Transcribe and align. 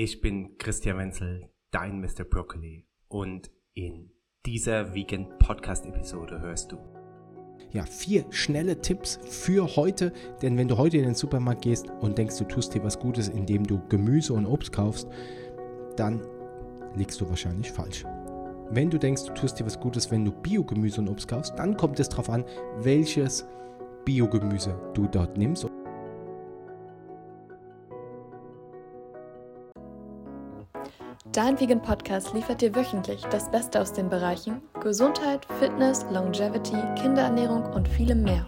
Ich 0.00 0.20
bin 0.20 0.56
Christian 0.58 0.96
Wenzel, 0.96 1.50
dein 1.72 2.00
Mr. 2.00 2.22
Broccoli 2.22 2.86
und 3.08 3.50
in 3.74 4.12
dieser 4.46 4.94
Vegan 4.94 5.26
Podcast 5.40 5.86
Episode 5.86 6.40
hörst 6.40 6.70
du 6.70 6.76
ja, 7.72 7.84
vier 7.84 8.24
schnelle 8.30 8.80
Tipps 8.80 9.18
für 9.28 9.74
heute. 9.74 10.12
Denn 10.40 10.56
wenn 10.56 10.68
du 10.68 10.78
heute 10.78 10.98
in 10.98 11.02
den 11.02 11.16
Supermarkt 11.16 11.62
gehst 11.62 11.88
und 12.00 12.16
denkst, 12.16 12.38
du 12.38 12.44
tust 12.44 12.74
dir 12.74 12.84
was 12.84 13.00
Gutes, 13.00 13.28
indem 13.28 13.66
du 13.66 13.80
Gemüse 13.88 14.34
und 14.34 14.46
Obst 14.46 14.72
kaufst, 14.72 15.08
dann 15.96 16.22
liegst 16.94 17.20
du 17.20 17.28
wahrscheinlich 17.28 17.72
falsch. 17.72 18.04
Wenn 18.70 18.90
du 18.90 18.98
denkst, 18.98 19.24
du 19.24 19.34
tust 19.34 19.58
dir 19.58 19.66
was 19.66 19.80
Gutes, 19.80 20.12
wenn 20.12 20.24
du 20.24 20.30
Biogemüse 20.30 21.00
und 21.00 21.08
Obst 21.08 21.26
kaufst, 21.26 21.58
dann 21.58 21.76
kommt 21.76 21.98
es 21.98 22.08
darauf 22.08 22.30
an, 22.30 22.44
welches 22.76 23.48
Biogemüse 24.04 24.80
du 24.94 25.08
dort 25.08 25.36
nimmst. 25.36 25.68
Dein 31.38 31.60
Vegan 31.60 31.80
Podcast 31.80 32.34
liefert 32.34 32.62
dir 32.62 32.74
wöchentlich 32.74 33.22
das 33.30 33.48
Beste 33.48 33.80
aus 33.80 33.92
den 33.92 34.08
Bereichen 34.08 34.60
Gesundheit, 34.80 35.46
Fitness, 35.60 36.04
Longevity, 36.10 36.74
Kinderernährung 37.00 37.62
und 37.74 37.86
vielem 37.86 38.24
mehr. 38.24 38.44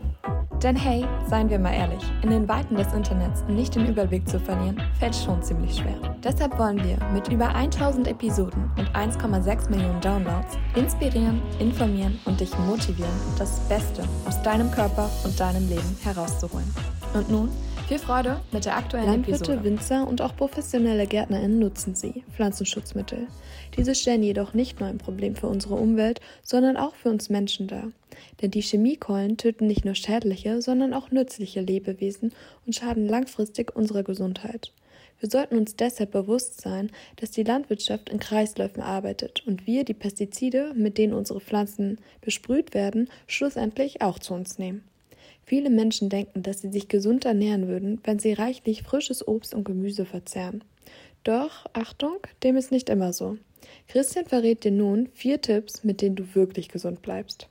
Denn 0.60 0.74
hey, 0.74 1.06
seien 1.28 1.48
wir 1.48 1.60
mal 1.60 1.72
ehrlich, 1.72 2.02
in 2.24 2.30
den 2.30 2.48
Weiten 2.48 2.74
des 2.74 2.92
Internets 2.92 3.44
nicht 3.46 3.76
den 3.76 3.86
Überblick 3.86 4.28
zu 4.28 4.40
verlieren, 4.40 4.82
fällt 4.98 5.14
schon 5.14 5.40
ziemlich 5.40 5.76
schwer. 5.76 6.16
Deshalb 6.24 6.58
wollen 6.58 6.82
wir 6.82 6.98
mit 7.14 7.28
über 7.28 7.54
1000 7.54 8.08
Episoden 8.08 8.68
und 8.76 8.90
1,6 8.90 9.70
Millionen 9.70 10.00
Downloads 10.00 10.58
inspirieren, 10.74 11.40
informieren 11.60 12.18
und 12.24 12.40
dich 12.40 12.50
motivieren, 12.58 13.14
das 13.38 13.60
Beste 13.68 14.02
aus 14.26 14.42
deinem 14.42 14.68
Körper 14.72 15.08
und 15.24 15.38
deinem 15.38 15.68
Leben 15.68 15.96
herauszuholen. 16.02 16.66
Und 17.12 17.28
nun 17.28 17.50
viel 17.88 17.98
Freude 17.98 18.40
mit 18.52 18.64
der 18.64 18.76
aktuellen 18.76 19.06
Landwirte, 19.06 19.52
Episode. 19.52 19.64
Winzer 19.64 20.06
und 20.06 20.22
auch 20.22 20.36
professionelle 20.36 21.08
GärtnerInnen 21.08 21.58
nutzen 21.58 21.96
sie, 21.96 22.22
Pflanzenschutzmittel. 22.36 23.26
Diese 23.76 23.96
stellen 23.96 24.22
jedoch 24.22 24.54
nicht 24.54 24.78
nur 24.78 24.88
ein 24.88 24.98
Problem 24.98 25.34
für 25.34 25.48
unsere 25.48 25.74
Umwelt, 25.74 26.20
sondern 26.44 26.76
auch 26.76 26.94
für 26.94 27.08
uns 27.08 27.30
Menschen 27.30 27.66
dar. 27.66 27.90
Denn 28.40 28.52
die 28.52 28.62
Chemiekeulen 28.62 29.36
töten 29.36 29.66
nicht 29.66 29.84
nur 29.84 29.96
schädliche, 29.96 30.62
sondern 30.62 30.94
auch 30.94 31.10
nützliche 31.10 31.60
Lebewesen 31.60 32.32
und 32.64 32.76
schaden 32.76 33.08
langfristig 33.08 33.74
unserer 33.74 34.04
Gesundheit. 34.04 34.72
Wir 35.18 35.28
sollten 35.28 35.58
uns 35.58 35.74
deshalb 35.74 36.12
bewusst 36.12 36.60
sein, 36.60 36.92
dass 37.16 37.32
die 37.32 37.42
Landwirtschaft 37.42 38.08
in 38.08 38.20
Kreisläufen 38.20 38.82
arbeitet 38.82 39.44
und 39.48 39.66
wir 39.66 39.84
die 39.84 39.94
Pestizide, 39.94 40.74
mit 40.76 40.96
denen 40.96 41.12
unsere 41.12 41.40
Pflanzen 41.40 41.98
besprüht 42.20 42.72
werden, 42.72 43.10
schlussendlich 43.26 44.00
auch 44.00 44.20
zu 44.20 44.32
uns 44.32 44.60
nehmen. 44.60 44.84
Viele 45.50 45.68
Menschen 45.68 46.10
denken, 46.10 46.44
dass 46.44 46.60
sie 46.60 46.70
sich 46.70 46.86
gesund 46.86 47.24
ernähren 47.24 47.66
würden, 47.66 47.98
wenn 48.04 48.20
sie 48.20 48.34
reichlich 48.34 48.84
frisches 48.84 49.26
Obst 49.26 49.52
und 49.52 49.64
Gemüse 49.64 50.04
verzehren. 50.04 50.62
Doch, 51.24 51.66
Achtung, 51.72 52.18
dem 52.44 52.56
ist 52.56 52.70
nicht 52.70 52.88
immer 52.88 53.12
so. 53.12 53.36
Christian 53.88 54.26
verrät 54.26 54.62
dir 54.62 54.70
nun 54.70 55.08
vier 55.12 55.40
Tipps, 55.40 55.82
mit 55.82 56.02
denen 56.02 56.14
du 56.14 56.36
wirklich 56.36 56.68
gesund 56.68 57.02
bleibst. 57.02 57.48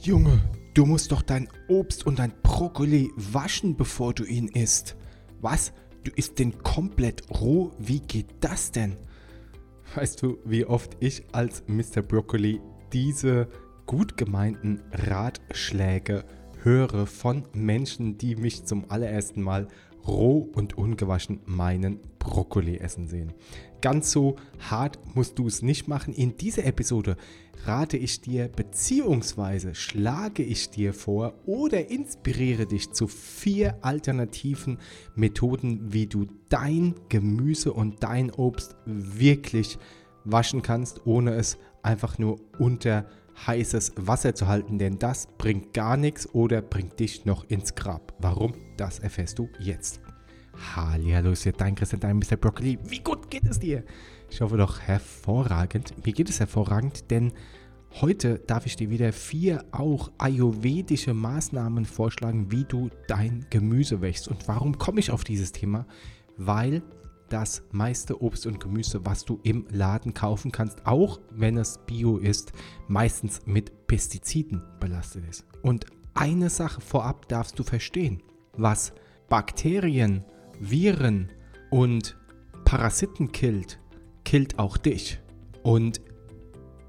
Junge, 0.00 0.40
du 0.72 0.86
musst 0.86 1.12
doch 1.12 1.20
dein 1.20 1.50
Obst 1.68 2.06
und 2.06 2.18
dein 2.18 2.32
Brokkoli 2.42 3.10
waschen, 3.14 3.76
bevor 3.76 4.14
du 4.14 4.24
ihn 4.24 4.48
isst. 4.48 4.96
Was? 5.42 5.74
Du 6.04 6.10
isst 6.16 6.38
den 6.38 6.56
komplett 6.62 7.24
roh? 7.42 7.72
Wie 7.78 8.00
geht 8.00 8.36
das 8.40 8.72
denn? 8.72 8.96
Weißt 9.94 10.22
du, 10.22 10.38
wie 10.46 10.64
oft 10.64 10.96
ich 11.00 11.24
als 11.32 11.62
Mr. 11.66 12.00
Broccoli 12.00 12.62
diese 12.94 13.48
gut 13.84 14.16
gemeinten 14.16 14.80
Ratschläge 14.92 16.24
höre 16.62 17.06
von 17.06 17.44
Menschen, 17.52 18.18
die 18.18 18.36
mich 18.36 18.64
zum 18.64 18.90
allerersten 18.90 19.42
Mal 19.42 19.68
roh 20.06 20.48
und 20.54 20.76
ungewaschen 20.76 21.40
meinen 21.44 22.00
Brokkoli 22.18 22.78
essen 22.78 23.08
sehen. 23.08 23.32
Ganz 23.80 24.10
so 24.10 24.36
hart 24.58 24.98
musst 25.14 25.38
du 25.38 25.46
es 25.46 25.62
nicht 25.62 25.86
machen. 25.86 26.12
In 26.14 26.36
dieser 26.36 26.64
Episode 26.64 27.16
rate 27.64 27.96
ich 27.96 28.20
dir 28.20 28.48
bzw. 28.48 29.74
schlage 29.74 30.42
ich 30.42 30.70
dir 30.70 30.94
vor 30.94 31.34
oder 31.46 31.90
inspiriere 31.90 32.66
dich 32.66 32.92
zu 32.92 33.06
vier 33.06 33.78
alternativen 33.82 34.78
Methoden, 35.14 35.92
wie 35.92 36.06
du 36.06 36.26
dein 36.48 36.94
Gemüse 37.08 37.72
und 37.72 38.02
dein 38.02 38.30
Obst 38.30 38.76
wirklich 38.84 39.78
waschen 40.24 40.62
kannst, 40.62 41.06
ohne 41.06 41.34
es 41.34 41.58
einfach 41.82 42.18
nur 42.18 42.40
unter 42.58 43.06
heißes 43.46 43.92
Wasser 43.96 44.34
zu 44.34 44.48
halten, 44.48 44.78
denn 44.78 44.98
das 44.98 45.28
bringt 45.38 45.72
gar 45.74 45.96
nichts 45.96 46.28
oder 46.34 46.62
bringt 46.62 46.98
dich 46.98 47.24
noch 47.24 47.44
ins 47.44 47.74
Grab. 47.74 48.14
Warum? 48.18 48.54
Das 48.76 48.98
erfährst 48.98 49.38
du 49.38 49.48
jetzt. 49.60 50.00
Hallo, 50.74 51.30
ist 51.30 51.44
hier 51.44 51.52
dein 51.52 51.74
Christian, 51.74 52.00
dein 52.00 52.18
Mr. 52.18 52.36
Broccoli. 52.36 52.78
Wie 52.84 52.98
gut 52.98 53.30
geht 53.30 53.46
es 53.46 53.60
dir? 53.60 53.84
Ich 54.28 54.40
hoffe 54.40 54.56
doch 54.56 54.80
hervorragend. 54.80 55.94
Mir 56.04 56.12
geht 56.12 56.28
es 56.28 56.40
hervorragend, 56.40 57.10
denn 57.10 57.32
heute 58.00 58.40
darf 58.40 58.66
ich 58.66 58.76
dir 58.76 58.90
wieder 58.90 59.12
vier 59.12 59.64
auch 59.70 60.10
ayurvedische 60.18 61.14
Maßnahmen 61.14 61.84
vorschlagen, 61.84 62.50
wie 62.50 62.64
du 62.64 62.90
dein 63.06 63.46
Gemüse 63.50 64.00
wächst. 64.00 64.28
Und 64.28 64.48
warum 64.48 64.78
komme 64.78 65.00
ich 65.00 65.10
auf 65.12 65.24
dieses 65.24 65.52
Thema? 65.52 65.86
Weil 66.36 66.82
das 67.28 67.62
meiste 67.70 68.22
Obst 68.22 68.46
und 68.46 68.60
Gemüse, 68.60 69.04
was 69.04 69.24
du 69.24 69.40
im 69.42 69.66
Laden 69.70 70.14
kaufen 70.14 70.52
kannst, 70.52 70.86
auch 70.86 71.20
wenn 71.30 71.56
es 71.56 71.78
bio 71.86 72.18
ist, 72.18 72.52
meistens 72.86 73.40
mit 73.46 73.86
Pestiziden 73.86 74.62
belastet 74.80 75.24
ist. 75.28 75.44
Und 75.62 75.86
eine 76.14 76.50
Sache 76.50 76.80
vorab 76.80 77.28
darfst 77.28 77.58
du 77.58 77.62
verstehen, 77.62 78.22
was 78.56 78.92
Bakterien, 79.28 80.24
Viren 80.58 81.30
und 81.70 82.16
Parasiten 82.64 83.32
killt, 83.32 83.78
killt 84.24 84.58
auch 84.58 84.76
dich. 84.76 85.20
Und 85.62 86.00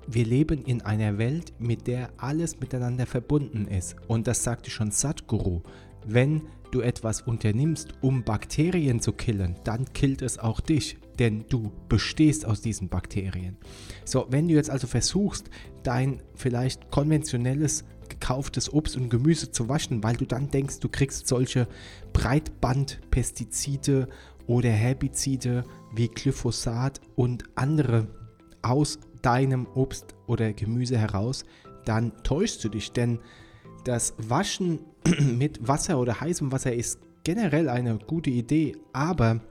wir 0.08 0.26
leben 0.26 0.64
in 0.66 0.82
einer 0.82 1.18
Welt, 1.20 1.54
mit 1.60 1.86
der 1.86 2.10
alles 2.18 2.60
miteinander 2.60 3.06
verbunden 3.06 3.68
ist. 3.68 3.96
Und 4.08 4.26
das 4.26 4.44
sagte 4.44 4.72
schon 4.72 4.90
Sadhguru. 4.90 5.62
Wenn 6.06 6.44
du 6.72 6.82
etwas 6.82 7.22
unternimmst, 7.22 7.94
um 8.02 8.24
Bakterien 8.24 9.00
zu 9.00 9.12
killen, 9.12 9.56
dann 9.64 9.92
killt 9.94 10.22
es 10.22 10.38
auch 10.38 10.60
dich, 10.60 10.98
denn 11.18 11.46
du 11.50 11.72
bestehst 11.90 12.46
aus 12.46 12.62
diesen 12.62 12.90
Bakterien. 12.90 13.58
So, 14.06 14.28
wenn 14.30 14.48
du 14.48 14.54
jetzt 14.54 14.70
also 14.70 14.88
versuchst, 14.88 15.50
dein 15.84 16.22
vielleicht 16.36 16.92
konventionelles 16.92 17.86
gekauftes 18.08 18.72
Obst 18.72 18.96
und 18.98 19.10
Gemüse 19.10 19.52
zu 19.52 19.70
waschen, 19.70 20.04
weil 20.04 20.16
du 20.16 20.26
dann 20.26 20.50
denkst, 20.50 20.80
du 20.80 20.90
kriegst 20.90 21.28
solche 21.28 21.68
Breitbandpestizide 22.14 24.08
oder 24.48 24.70
Herbizide 24.70 25.64
wie 25.94 26.08
Glyphosat 26.08 27.02
und 27.16 27.44
andere 27.56 28.08
aus 28.62 29.00
deinem 29.22 29.68
Obst 29.76 30.16
oder 30.28 30.54
Gemüse 30.54 30.98
heraus, 30.98 31.46
dann 31.86 32.12
täuschst 32.24 32.64
du 32.64 32.70
dich, 32.70 32.92
denn 32.92 33.20
das 33.84 34.14
Waschen 34.18 34.80
mit 35.38 35.68
Wasser 35.68 36.00
oder 36.00 36.20
heißem 36.20 36.52
Wasser 36.52 36.74
ist 36.74 37.00
generell 37.24 37.70
eine 37.70 37.98
gute 37.98 38.30
Idee, 38.30 38.76
aber 38.94 39.42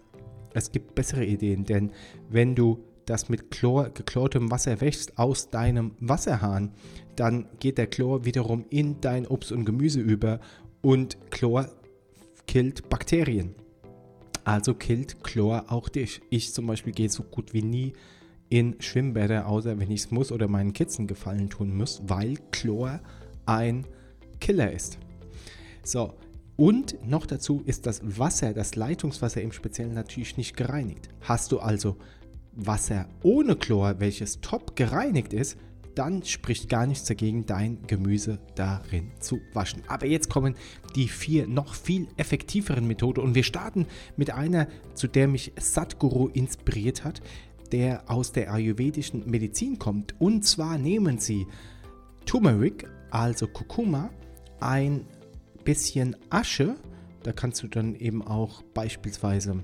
es 0.55 0.73
gibt 0.73 0.95
bessere 0.95 1.25
Ideen, 1.25 1.65
denn 1.65 1.91
wenn 2.29 2.55
du 2.55 2.79
das 3.07 3.29
mit 3.29 3.51
Chlor, 3.51 3.91
geklortem 3.91 4.51
Wasser 4.51 4.81
wäschst 4.81 5.19
aus 5.19 5.51
deinem 5.51 5.93
Wasserhahn, 6.01 6.73
dann 7.17 7.47
geht 7.59 7.79
der 7.79 7.87
Chlor 7.87 8.25
wiederum 8.25 8.65
in 8.71 9.01
dein 9.01 9.27
Obst 9.27 9.53
und 9.53 9.65
Gemüse 9.65 10.01
über 10.01 10.41
und 10.83 11.19
Chlor 11.31 11.69
killt 12.47 12.89
Bakterien. 12.89 13.55
Also 14.45 14.75
killt 14.75 15.23
Chlor 15.23 15.67
auch 15.69 15.89
dich. 15.89 16.21
Ich 16.31 16.53
zum 16.53 16.67
Beispiel 16.67 16.93
gehe 16.93 17.09
so 17.09 17.23
gut 17.23 17.53
wie 17.53 17.63
nie 17.63 17.93
in 18.49 18.77
Schwimmbäder, 18.81 19.47
außer 19.47 19.79
wenn 19.79 19.91
ich 19.91 20.01
es 20.01 20.11
muss 20.11 20.33
oder 20.33 20.49
meinen 20.49 20.73
Kitzen 20.73 21.07
gefallen 21.07 21.51
tun 21.51 21.77
muss, 21.77 22.03
weil 22.07 22.37
Chlor 22.51 23.01
ein 23.47 23.87
Killer 24.41 24.73
ist. 24.73 24.99
So, 25.89 26.13
und 26.57 26.99
noch 27.09 27.25
dazu 27.25 27.63
ist 27.65 27.87
das 27.87 28.03
Wasser, 28.05 28.53
das 28.53 28.77
Leitungswasser 28.77 29.41
im 29.41 29.53
Speziellen 29.53 29.95
natürlich 29.95 30.37
nicht 30.37 30.55
gereinigt. 30.55 31.09
Hast 31.23 31.51
du 31.51 31.61
also 31.61 31.97
Wasser 32.53 33.09
ohne 33.23 33.57
Chlor, 33.57 33.99
welches 33.99 34.43
top 34.43 34.77
gereinigt 34.77 35.33
ist, 35.33 35.57
dann 35.95 36.23
spricht 36.25 36.69
gar 36.69 36.87
nichts 36.87 37.07
dagegen, 37.07 37.47
dein 37.47 37.87
Gemüse 37.87 38.39
darin 38.55 39.13
zu 39.19 39.41
waschen. 39.55 39.83
Aber 39.89 40.05
jetzt 40.05 40.29
kommen 40.29 40.57
die 40.95 41.09
vier 41.09 41.47
noch 41.47 41.75
viel 41.75 42.07
effektiveren 42.19 42.87
Methoden 42.87 43.21
und 43.21 43.35
wir 43.35 43.45
starten 43.45 43.87
mit 44.19 44.31
einer, 44.31 44.69
zu 44.93 45.09
der 45.09 45.27
mich 45.27 45.53
Sadhguru 45.59 46.29
inspiriert 46.29 47.03
hat, 47.03 47.23
der 47.73 48.11
aus 48.11 48.33
der 48.33 48.53
ayurvedischen 48.53 49.29
Medizin 49.31 49.79
kommt. 49.79 50.15
Und 50.21 50.45
zwar 50.45 50.77
nehmen 50.77 51.19
sie 51.19 51.47
Turmeric, 52.27 52.87
also 53.11 53.47
Kurkuma, 53.47 54.11
ein 54.61 55.07
bisschen 55.69 56.17
Asche. 56.31 56.77
Da 57.25 57.33
kannst 57.33 57.63
du 57.63 57.69
dann 57.69 57.95
eben 57.95 58.27
auch 58.27 58.63
beispielsweise, 58.73 59.63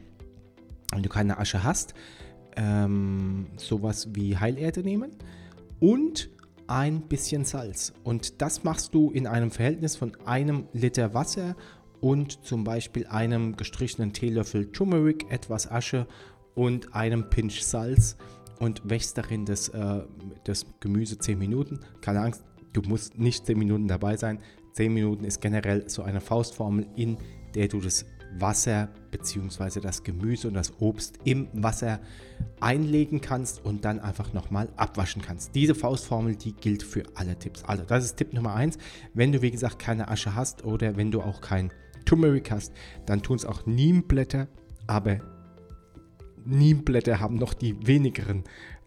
wenn 0.92 1.02
du 1.02 1.08
keine 1.08 1.38
Asche 1.38 1.64
hast, 1.64 1.94
ähm, 2.56 3.46
sowas 3.56 4.10
wie 4.12 4.36
Heilerde 4.36 4.82
nehmen 4.82 5.12
und 5.80 6.28
ein 6.66 7.08
bisschen 7.08 7.46
Salz. 7.46 7.94
Und 8.02 8.42
das 8.42 8.64
machst 8.64 8.94
du 8.94 9.12
in 9.12 9.26
einem 9.26 9.50
Verhältnis 9.50 9.96
von 9.96 10.14
einem 10.26 10.68
Liter 10.74 11.14
Wasser 11.14 11.56
und 12.02 12.44
zum 12.44 12.64
Beispiel 12.64 13.06
einem 13.06 13.56
gestrichenen 13.56 14.12
Teelöffel 14.12 14.70
Turmeric, 14.72 15.30
etwas 15.30 15.70
Asche 15.70 16.06
und 16.54 16.94
einem 16.94 17.30
Pinch 17.30 17.62
Salz 17.62 18.18
und 18.58 18.82
wächst 18.84 19.16
darin 19.16 19.46
das, 19.46 19.70
äh, 19.70 20.02
das 20.44 20.66
Gemüse 20.80 21.16
10 21.16 21.38
Minuten. 21.38 21.80
Keine 22.02 22.20
Angst, 22.20 22.44
du 22.74 22.82
musst 22.82 23.18
nicht 23.18 23.46
10 23.46 23.58
Minuten 23.58 23.88
dabei 23.88 24.18
sein. 24.18 24.40
10 24.74 24.92
Minuten 24.92 25.24
ist 25.24 25.40
generell 25.40 25.88
so 25.88 26.02
eine 26.02 26.20
Faustformel, 26.20 26.86
in 26.96 27.16
der 27.54 27.68
du 27.68 27.80
das 27.80 28.04
Wasser 28.38 28.88
bzw. 29.12 29.80
das 29.80 30.02
Gemüse 30.02 30.48
und 30.48 30.54
das 30.54 30.72
Obst 30.80 31.18
im 31.24 31.48
Wasser 31.52 32.00
einlegen 32.60 33.20
kannst 33.20 33.64
und 33.64 33.84
dann 33.84 34.00
einfach 34.00 34.32
nochmal 34.32 34.68
abwaschen 34.76 35.22
kannst. 35.22 35.54
Diese 35.54 35.76
Faustformel, 35.76 36.34
die 36.34 36.52
gilt 36.52 36.82
für 36.82 37.04
alle 37.14 37.38
Tipps. 37.38 37.62
Also 37.64 37.84
das 37.84 38.04
ist 38.04 38.16
Tipp 38.16 38.32
Nummer 38.32 38.54
1. 38.54 38.78
Wenn 39.14 39.30
du 39.30 39.42
wie 39.42 39.52
gesagt 39.52 39.78
keine 39.78 40.08
Asche 40.08 40.34
hast 40.34 40.64
oder 40.64 40.96
wenn 40.96 41.12
du 41.12 41.22
auch 41.22 41.40
kein 41.40 41.72
Turmeric 42.04 42.50
hast, 42.50 42.72
dann 43.06 43.22
tun 43.22 43.36
es 43.36 43.44
auch 43.44 43.66
Niemblätter, 43.66 44.48
aber 44.88 45.20
Niemblätter 46.44 47.20
haben 47.20 47.36
noch 47.36 47.54
die 47.54 47.86
wenigeren 47.86 48.42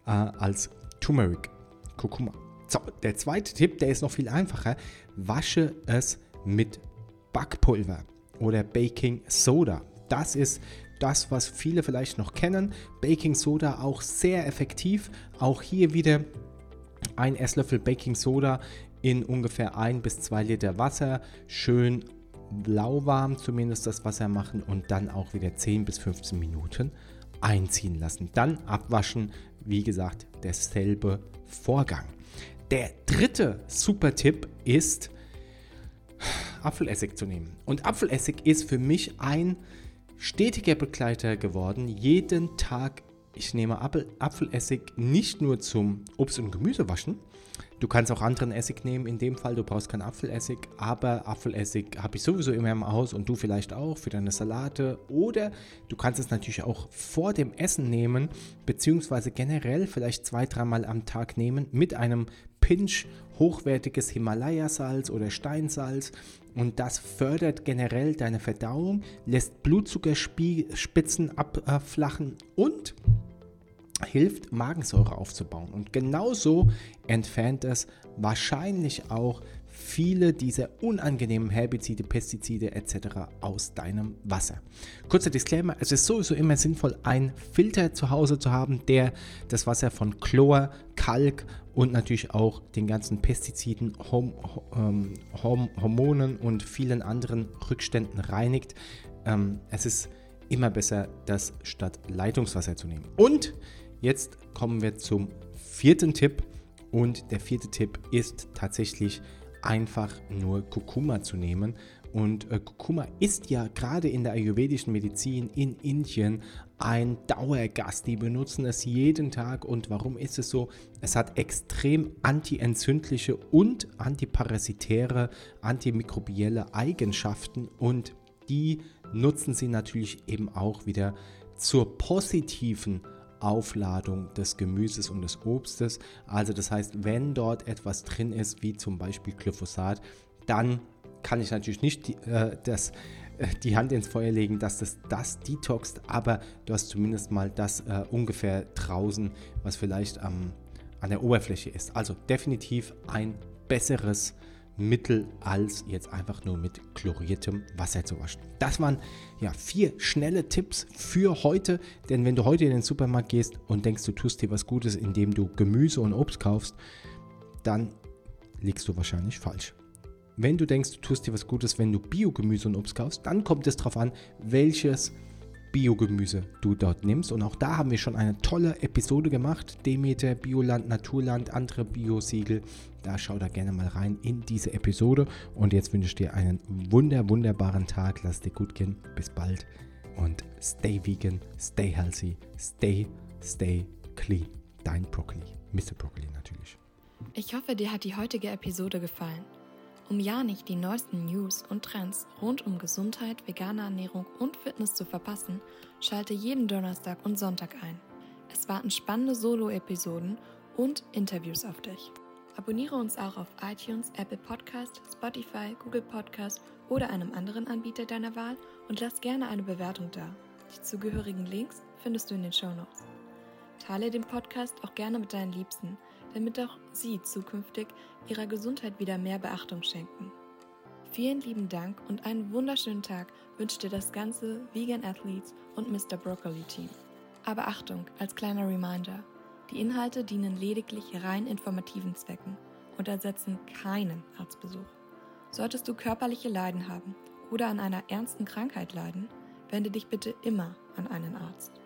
äh, 0.06 0.10
als 0.10 0.70
Turmeric, 1.00 1.48
Kurkuma. 1.96 2.47
So, 2.68 2.80
der 3.02 3.16
zweite 3.16 3.54
Tipp, 3.54 3.78
der 3.78 3.88
ist 3.88 4.02
noch 4.02 4.10
viel 4.10 4.28
einfacher. 4.28 4.76
Wasche 5.16 5.74
es 5.86 6.18
mit 6.44 6.80
Backpulver 7.32 8.04
oder 8.40 8.62
Baking 8.62 9.22
Soda. 9.26 9.82
Das 10.10 10.36
ist 10.36 10.60
das, 11.00 11.30
was 11.30 11.48
viele 11.48 11.82
vielleicht 11.82 12.18
noch 12.18 12.34
kennen. 12.34 12.74
Baking 13.00 13.34
Soda 13.34 13.80
auch 13.80 14.02
sehr 14.02 14.46
effektiv. 14.46 15.10
Auch 15.38 15.62
hier 15.62 15.94
wieder 15.94 16.20
ein 17.16 17.36
Esslöffel 17.36 17.78
Baking 17.78 18.14
Soda 18.14 18.60
in 19.00 19.24
ungefähr 19.24 19.78
1 19.78 20.02
bis 20.02 20.20
2 20.20 20.42
Liter 20.42 20.76
Wasser. 20.78 21.22
Schön 21.46 22.04
lauwarm 22.66 23.38
zumindest 23.38 23.86
das 23.86 24.04
Wasser 24.04 24.28
machen 24.28 24.62
und 24.62 24.90
dann 24.90 25.08
auch 25.08 25.32
wieder 25.32 25.54
10 25.54 25.84
bis 25.86 25.98
15 25.98 26.38
Minuten 26.38 26.92
einziehen 27.40 27.94
lassen. 27.94 28.30
Dann 28.34 28.58
abwaschen. 28.66 29.32
Wie 29.64 29.82
gesagt, 29.82 30.26
derselbe 30.42 31.20
Vorgang. 31.46 32.17
Der 32.70 32.90
dritte 33.06 33.60
super 33.66 34.14
Tipp 34.14 34.46
ist, 34.64 35.10
Apfelessig 36.62 37.16
zu 37.16 37.24
nehmen. 37.24 37.56
Und 37.64 37.86
Apfelessig 37.86 38.44
ist 38.44 38.68
für 38.68 38.78
mich 38.78 39.18
ein 39.18 39.56
stetiger 40.16 40.74
Begleiter 40.74 41.36
geworden. 41.36 41.88
Jeden 41.88 42.56
Tag, 42.58 43.02
ich 43.34 43.54
nehme 43.54 43.80
Apfel, 43.80 44.08
Apfelessig 44.18 44.92
nicht 44.96 45.40
nur 45.40 45.60
zum 45.60 46.04
Obst- 46.18 46.40
und 46.40 46.50
Gemüsewaschen. 46.50 47.18
Du 47.80 47.86
kannst 47.86 48.10
auch 48.10 48.22
anderen 48.22 48.50
Essig 48.50 48.84
nehmen. 48.84 49.06
In 49.06 49.18
dem 49.18 49.36
Fall, 49.36 49.54
du 49.54 49.62
brauchst 49.62 49.88
keinen 49.88 50.02
Apfelessig, 50.02 50.58
aber 50.78 51.28
Apfelessig 51.28 51.96
habe 51.98 52.16
ich 52.16 52.22
sowieso 52.22 52.52
immer 52.52 52.72
im 52.72 52.86
Haus 52.86 53.12
und 53.14 53.28
du 53.28 53.36
vielleicht 53.36 53.72
auch 53.72 53.96
für 53.96 54.10
deine 54.10 54.32
Salate. 54.32 54.98
Oder 55.08 55.52
du 55.88 55.96
kannst 55.96 56.18
es 56.18 56.30
natürlich 56.30 56.64
auch 56.64 56.88
vor 56.90 57.32
dem 57.32 57.52
Essen 57.52 57.88
nehmen, 57.88 58.30
beziehungsweise 58.66 59.30
generell 59.30 59.86
vielleicht 59.86 60.26
zwei, 60.26 60.46
dreimal 60.46 60.84
am 60.84 61.04
Tag 61.04 61.36
nehmen 61.36 61.66
mit 61.70 61.94
einem 61.94 62.26
Pinch 62.60 63.06
hochwertiges 63.38 64.10
Himalaya-Salz 64.10 65.10
oder 65.10 65.30
Steinsalz 65.30 66.10
und 66.54 66.80
das 66.80 66.98
fördert 66.98 67.64
generell 67.64 68.14
deine 68.14 68.40
Verdauung, 68.40 69.02
lässt 69.26 69.62
Blutzuckerspitzen 69.62 71.38
abflachen 71.38 72.36
und 72.56 72.94
hilft 74.08 74.52
Magensäure 74.52 75.16
aufzubauen. 75.16 75.68
Und 75.70 75.92
genauso 75.92 76.70
entfernt 77.06 77.64
es 77.64 77.86
wahrscheinlich 78.16 79.10
auch 79.10 79.42
viele 79.78 80.32
dieser 80.32 80.70
unangenehmen 80.82 81.50
Herbizide, 81.50 82.02
Pestizide 82.02 82.74
etc. 82.74 83.30
aus 83.40 83.74
deinem 83.74 84.16
Wasser. 84.24 84.60
Kurzer 85.08 85.30
Disclaimer, 85.30 85.76
es 85.78 85.92
ist 85.92 86.04
sowieso 86.04 86.34
immer 86.34 86.56
sinnvoll, 86.56 86.98
einen 87.04 87.32
Filter 87.52 87.94
zu 87.94 88.10
Hause 88.10 88.38
zu 88.38 88.50
haben, 88.50 88.84
der 88.86 89.12
das 89.48 89.66
Wasser 89.66 89.90
von 89.90 90.18
Chlor, 90.18 90.70
Kalk 90.96 91.46
und 91.74 91.92
natürlich 91.92 92.32
auch 92.32 92.60
den 92.74 92.88
ganzen 92.88 93.22
Pestiziden, 93.22 93.92
Horm 94.10 94.32
ähm, 94.74 95.14
Horm 95.42 95.68
Hormonen 95.80 96.36
und 96.36 96.64
vielen 96.64 97.02
anderen 97.02 97.48
Rückständen 97.70 98.18
reinigt. 98.18 98.74
Ähm, 99.24 99.60
es 99.70 99.86
ist 99.86 100.08
immer 100.48 100.70
besser, 100.70 101.08
das 101.26 101.54
statt 101.62 102.00
Leitungswasser 102.08 102.74
zu 102.74 102.88
nehmen. 102.88 103.04
Und 103.16 103.54
jetzt 104.00 104.38
kommen 104.54 104.82
wir 104.82 104.96
zum 104.96 105.28
vierten 105.54 106.14
Tipp. 106.14 106.42
Und 106.90 107.30
der 107.30 107.40
vierte 107.40 107.70
Tipp 107.70 107.98
ist 108.12 108.48
tatsächlich 108.54 109.20
einfach 109.62 110.14
nur 110.30 110.62
Kurkuma 110.62 111.20
zu 111.20 111.36
nehmen. 111.36 111.74
Und 112.12 112.50
äh, 112.50 112.58
Kurkuma 112.58 113.06
ist 113.20 113.50
ja 113.50 113.68
gerade 113.68 114.08
in 114.08 114.24
der 114.24 114.32
ayurvedischen 114.32 114.92
Medizin 114.92 115.50
in 115.54 115.76
Indien 115.76 116.42
ein 116.78 117.18
Dauergast. 117.26 118.06
Die 118.06 118.16
benutzen 118.16 118.64
es 118.64 118.84
jeden 118.84 119.30
Tag. 119.30 119.64
Und 119.64 119.90
warum 119.90 120.16
ist 120.16 120.38
es 120.38 120.48
so? 120.48 120.68
Es 121.00 121.16
hat 121.16 121.38
extrem 121.38 122.12
antientzündliche 122.22 123.36
und 123.36 123.88
antiparasitäre, 123.98 125.30
antimikrobielle 125.60 126.74
Eigenschaften. 126.74 127.68
Und 127.78 128.14
die 128.48 128.80
nutzen 129.12 129.54
sie 129.54 129.68
natürlich 129.68 130.22
eben 130.26 130.48
auch 130.48 130.86
wieder 130.86 131.14
zur 131.56 131.98
positiven 131.98 133.02
Aufladung 133.40 134.32
des 134.34 134.56
Gemüses 134.56 135.10
und 135.10 135.22
des 135.22 135.38
Obstes. 135.44 135.98
Also 136.26 136.52
das 136.52 136.70
heißt, 136.70 137.04
wenn 137.04 137.34
dort 137.34 137.68
etwas 137.68 138.04
drin 138.04 138.32
ist, 138.32 138.62
wie 138.62 138.76
zum 138.76 138.98
Beispiel 138.98 139.34
Glyphosat, 139.34 140.00
dann 140.46 140.80
kann 141.22 141.40
ich 141.40 141.50
natürlich 141.50 141.82
nicht 141.82 142.08
die, 142.08 142.14
äh, 142.28 142.56
das, 142.64 142.92
äh, 143.38 143.48
die 143.62 143.76
Hand 143.76 143.92
ins 143.92 144.08
Feuer 144.08 144.32
legen, 144.32 144.58
dass 144.58 144.78
das 144.78 144.98
das 145.08 145.40
detoxt, 145.40 146.00
aber 146.06 146.40
du 146.66 146.74
hast 146.74 146.88
zumindest 146.88 147.30
mal 147.30 147.50
das 147.50 147.80
äh, 147.80 148.04
ungefähr 148.10 148.66
draußen, 148.74 149.32
was 149.62 149.76
vielleicht 149.76 150.18
ähm, 150.18 150.52
an 151.00 151.10
der 151.10 151.22
Oberfläche 151.22 151.70
ist. 151.70 151.94
Also 151.96 152.14
definitiv 152.28 152.94
ein 153.06 153.34
besseres 153.68 154.34
Mittel 154.78 155.26
als 155.40 155.84
jetzt 155.88 156.12
einfach 156.12 156.44
nur 156.44 156.56
mit 156.56 156.80
chloriertem 156.94 157.62
Wasser 157.76 158.04
zu 158.04 158.18
waschen. 158.20 158.40
Das 158.58 158.80
waren 158.80 158.98
ja 159.40 159.52
vier 159.52 159.92
schnelle 159.98 160.48
Tipps 160.48 160.86
für 160.94 161.42
heute, 161.42 161.80
denn 162.08 162.24
wenn 162.24 162.36
du 162.36 162.44
heute 162.44 162.64
in 162.64 162.70
den 162.70 162.82
Supermarkt 162.82 163.28
gehst 163.28 163.54
und 163.66 163.84
denkst, 163.84 164.04
du 164.04 164.12
tust 164.12 164.40
dir 164.40 164.50
was 164.50 164.66
Gutes, 164.66 164.94
indem 164.94 165.34
du 165.34 165.48
Gemüse 165.54 166.00
und 166.00 166.12
Obst 166.12 166.40
kaufst, 166.40 166.76
dann 167.64 167.92
liegst 168.60 168.86
du 168.88 168.96
wahrscheinlich 168.96 169.38
falsch. 169.38 169.74
Wenn 170.36 170.56
du 170.56 170.66
denkst, 170.66 170.92
du 170.92 171.00
tust 171.00 171.26
dir 171.26 171.32
was 171.32 171.46
Gutes, 171.46 171.78
wenn 171.78 171.92
du 171.92 171.98
Biogemüse 171.98 172.68
und 172.68 172.76
Obst 172.76 172.94
kaufst, 172.94 173.26
dann 173.26 173.42
kommt 173.42 173.66
es 173.66 173.76
darauf 173.76 173.96
an, 173.96 174.12
welches 174.38 175.12
Biogemüse 175.72 176.42
du 176.60 176.74
dort 176.74 177.04
nimmst. 177.04 177.32
Und 177.32 177.42
auch 177.42 177.56
da 177.56 177.76
haben 177.76 177.90
wir 177.90 177.98
schon 177.98 178.16
eine 178.16 178.38
tolle 178.38 178.82
Episode 178.82 179.30
gemacht. 179.30 179.78
Demeter, 179.86 180.34
Bioland, 180.34 180.88
Naturland, 180.88 181.54
andere 181.54 181.84
Biosiegel. 181.84 182.62
Da 183.02 183.18
schau 183.18 183.38
da 183.38 183.48
gerne 183.48 183.72
mal 183.72 183.88
rein 183.88 184.18
in 184.22 184.42
diese 184.42 184.72
Episode. 184.72 185.26
Und 185.54 185.72
jetzt 185.72 185.92
wünsche 185.92 186.08
ich 186.08 186.14
dir 186.14 186.34
einen 186.34 186.60
wunder, 186.90 187.28
wunderbaren 187.28 187.86
Tag. 187.86 188.22
Lass 188.22 188.40
dir 188.40 188.50
gut 188.50 188.74
gehen. 188.74 188.96
Bis 189.14 189.30
bald. 189.30 189.66
Und 190.16 190.44
stay 190.60 191.00
vegan, 191.04 191.40
stay 191.58 191.90
healthy, 191.90 192.36
stay, 192.58 193.06
stay 193.42 193.86
clean. 194.16 194.46
Dein 194.82 195.02
Broccoli. 195.02 195.46
Mr. 195.72 195.94
Broccoli 195.96 196.28
natürlich. 196.34 196.76
Ich 197.34 197.54
hoffe, 197.54 197.76
dir 197.76 197.92
hat 197.92 198.04
die 198.04 198.16
heutige 198.16 198.48
Episode 198.48 199.00
gefallen. 199.00 199.44
Um 200.08 200.20
ja 200.20 200.42
nicht 200.42 200.68
die 200.68 200.76
neuesten 200.76 201.26
News 201.26 201.64
und 201.68 201.84
Trends 201.84 202.26
rund 202.40 202.66
um 202.66 202.78
Gesundheit, 202.78 203.46
vegane 203.46 203.82
Ernährung 203.82 204.24
und 204.38 204.56
Fitness 204.56 204.94
zu 204.94 205.04
verpassen, 205.04 205.60
schalte 206.00 206.32
jeden 206.32 206.66
Donnerstag 206.66 207.18
und 207.24 207.38
Sonntag 207.38 207.74
ein. 207.82 208.00
Es 208.50 208.70
warten 208.70 208.90
spannende 208.90 209.34
Solo-Episoden 209.34 210.38
und 210.78 211.02
Interviews 211.12 211.66
auf 211.66 211.82
dich. 211.82 212.10
Abonniere 212.56 212.96
uns 212.96 213.18
auch 213.18 213.36
auf 213.36 213.48
iTunes, 213.60 214.10
Apple 214.16 214.38
Podcast, 214.38 215.02
Spotify, 215.12 215.76
Google 215.78 216.02
Podcast 216.02 216.62
oder 216.88 217.10
einem 217.10 217.34
anderen 217.34 217.66
Anbieter 217.66 218.06
deiner 218.06 218.34
Wahl 218.34 218.56
und 218.88 219.00
lass 219.00 219.20
gerne 219.20 219.48
eine 219.48 219.62
Bewertung 219.62 220.10
da. 220.12 220.34
Die 220.74 220.82
zugehörigen 220.82 221.44
Links 221.44 221.82
findest 222.02 222.30
du 222.30 222.34
in 222.34 222.44
den 222.44 222.52
Show 222.52 222.68
Notes. 222.74 223.04
Teile 223.78 224.10
den 224.10 224.24
Podcast 224.24 224.74
auch 224.82 224.94
gerne 224.94 225.18
mit 225.18 225.34
deinen 225.34 225.52
Liebsten– 225.52 225.98
damit 226.34 226.58
auch 226.60 226.78
Sie 226.92 227.20
zukünftig 227.22 227.88
Ihrer 228.28 228.46
Gesundheit 228.46 228.98
wieder 228.98 229.18
mehr 229.18 229.38
Beachtung 229.38 229.82
schenken. 229.82 230.30
Vielen 231.12 231.40
lieben 231.40 231.68
Dank 231.68 232.00
und 232.08 232.26
einen 232.26 232.52
wunderschönen 232.52 233.02
Tag 233.02 233.32
wünscht 233.56 233.82
dir 233.82 233.90
das 233.90 234.12
ganze 234.12 234.60
Vegan 234.72 235.04
Athletes 235.04 235.54
und 235.74 235.90
Mr. 235.90 236.16
Broccoli 236.16 236.62
Team. 236.68 236.88
Aber 237.44 237.66
Achtung, 237.66 238.04
als 238.18 238.34
kleiner 238.34 238.68
Reminder, 238.68 239.24
die 239.70 239.80
Inhalte 239.80 240.24
dienen 240.24 240.56
lediglich 240.58 241.04
rein 241.24 241.46
informativen 241.46 242.14
Zwecken 242.14 242.56
und 242.98 243.08
ersetzen 243.08 243.58
keinen 243.82 244.22
Arztbesuch. 244.38 244.80
Solltest 245.50 245.88
du 245.88 245.94
körperliche 245.94 246.48
Leiden 246.48 246.88
haben 246.88 247.14
oder 247.50 247.68
an 247.68 247.80
einer 247.80 248.02
ernsten 248.08 248.44
Krankheit 248.44 248.92
leiden, 248.92 249.28
wende 249.70 249.90
dich 249.90 250.08
bitte 250.08 250.34
immer 250.42 250.74
an 250.96 251.06
einen 251.08 251.36
Arzt. 251.36 251.77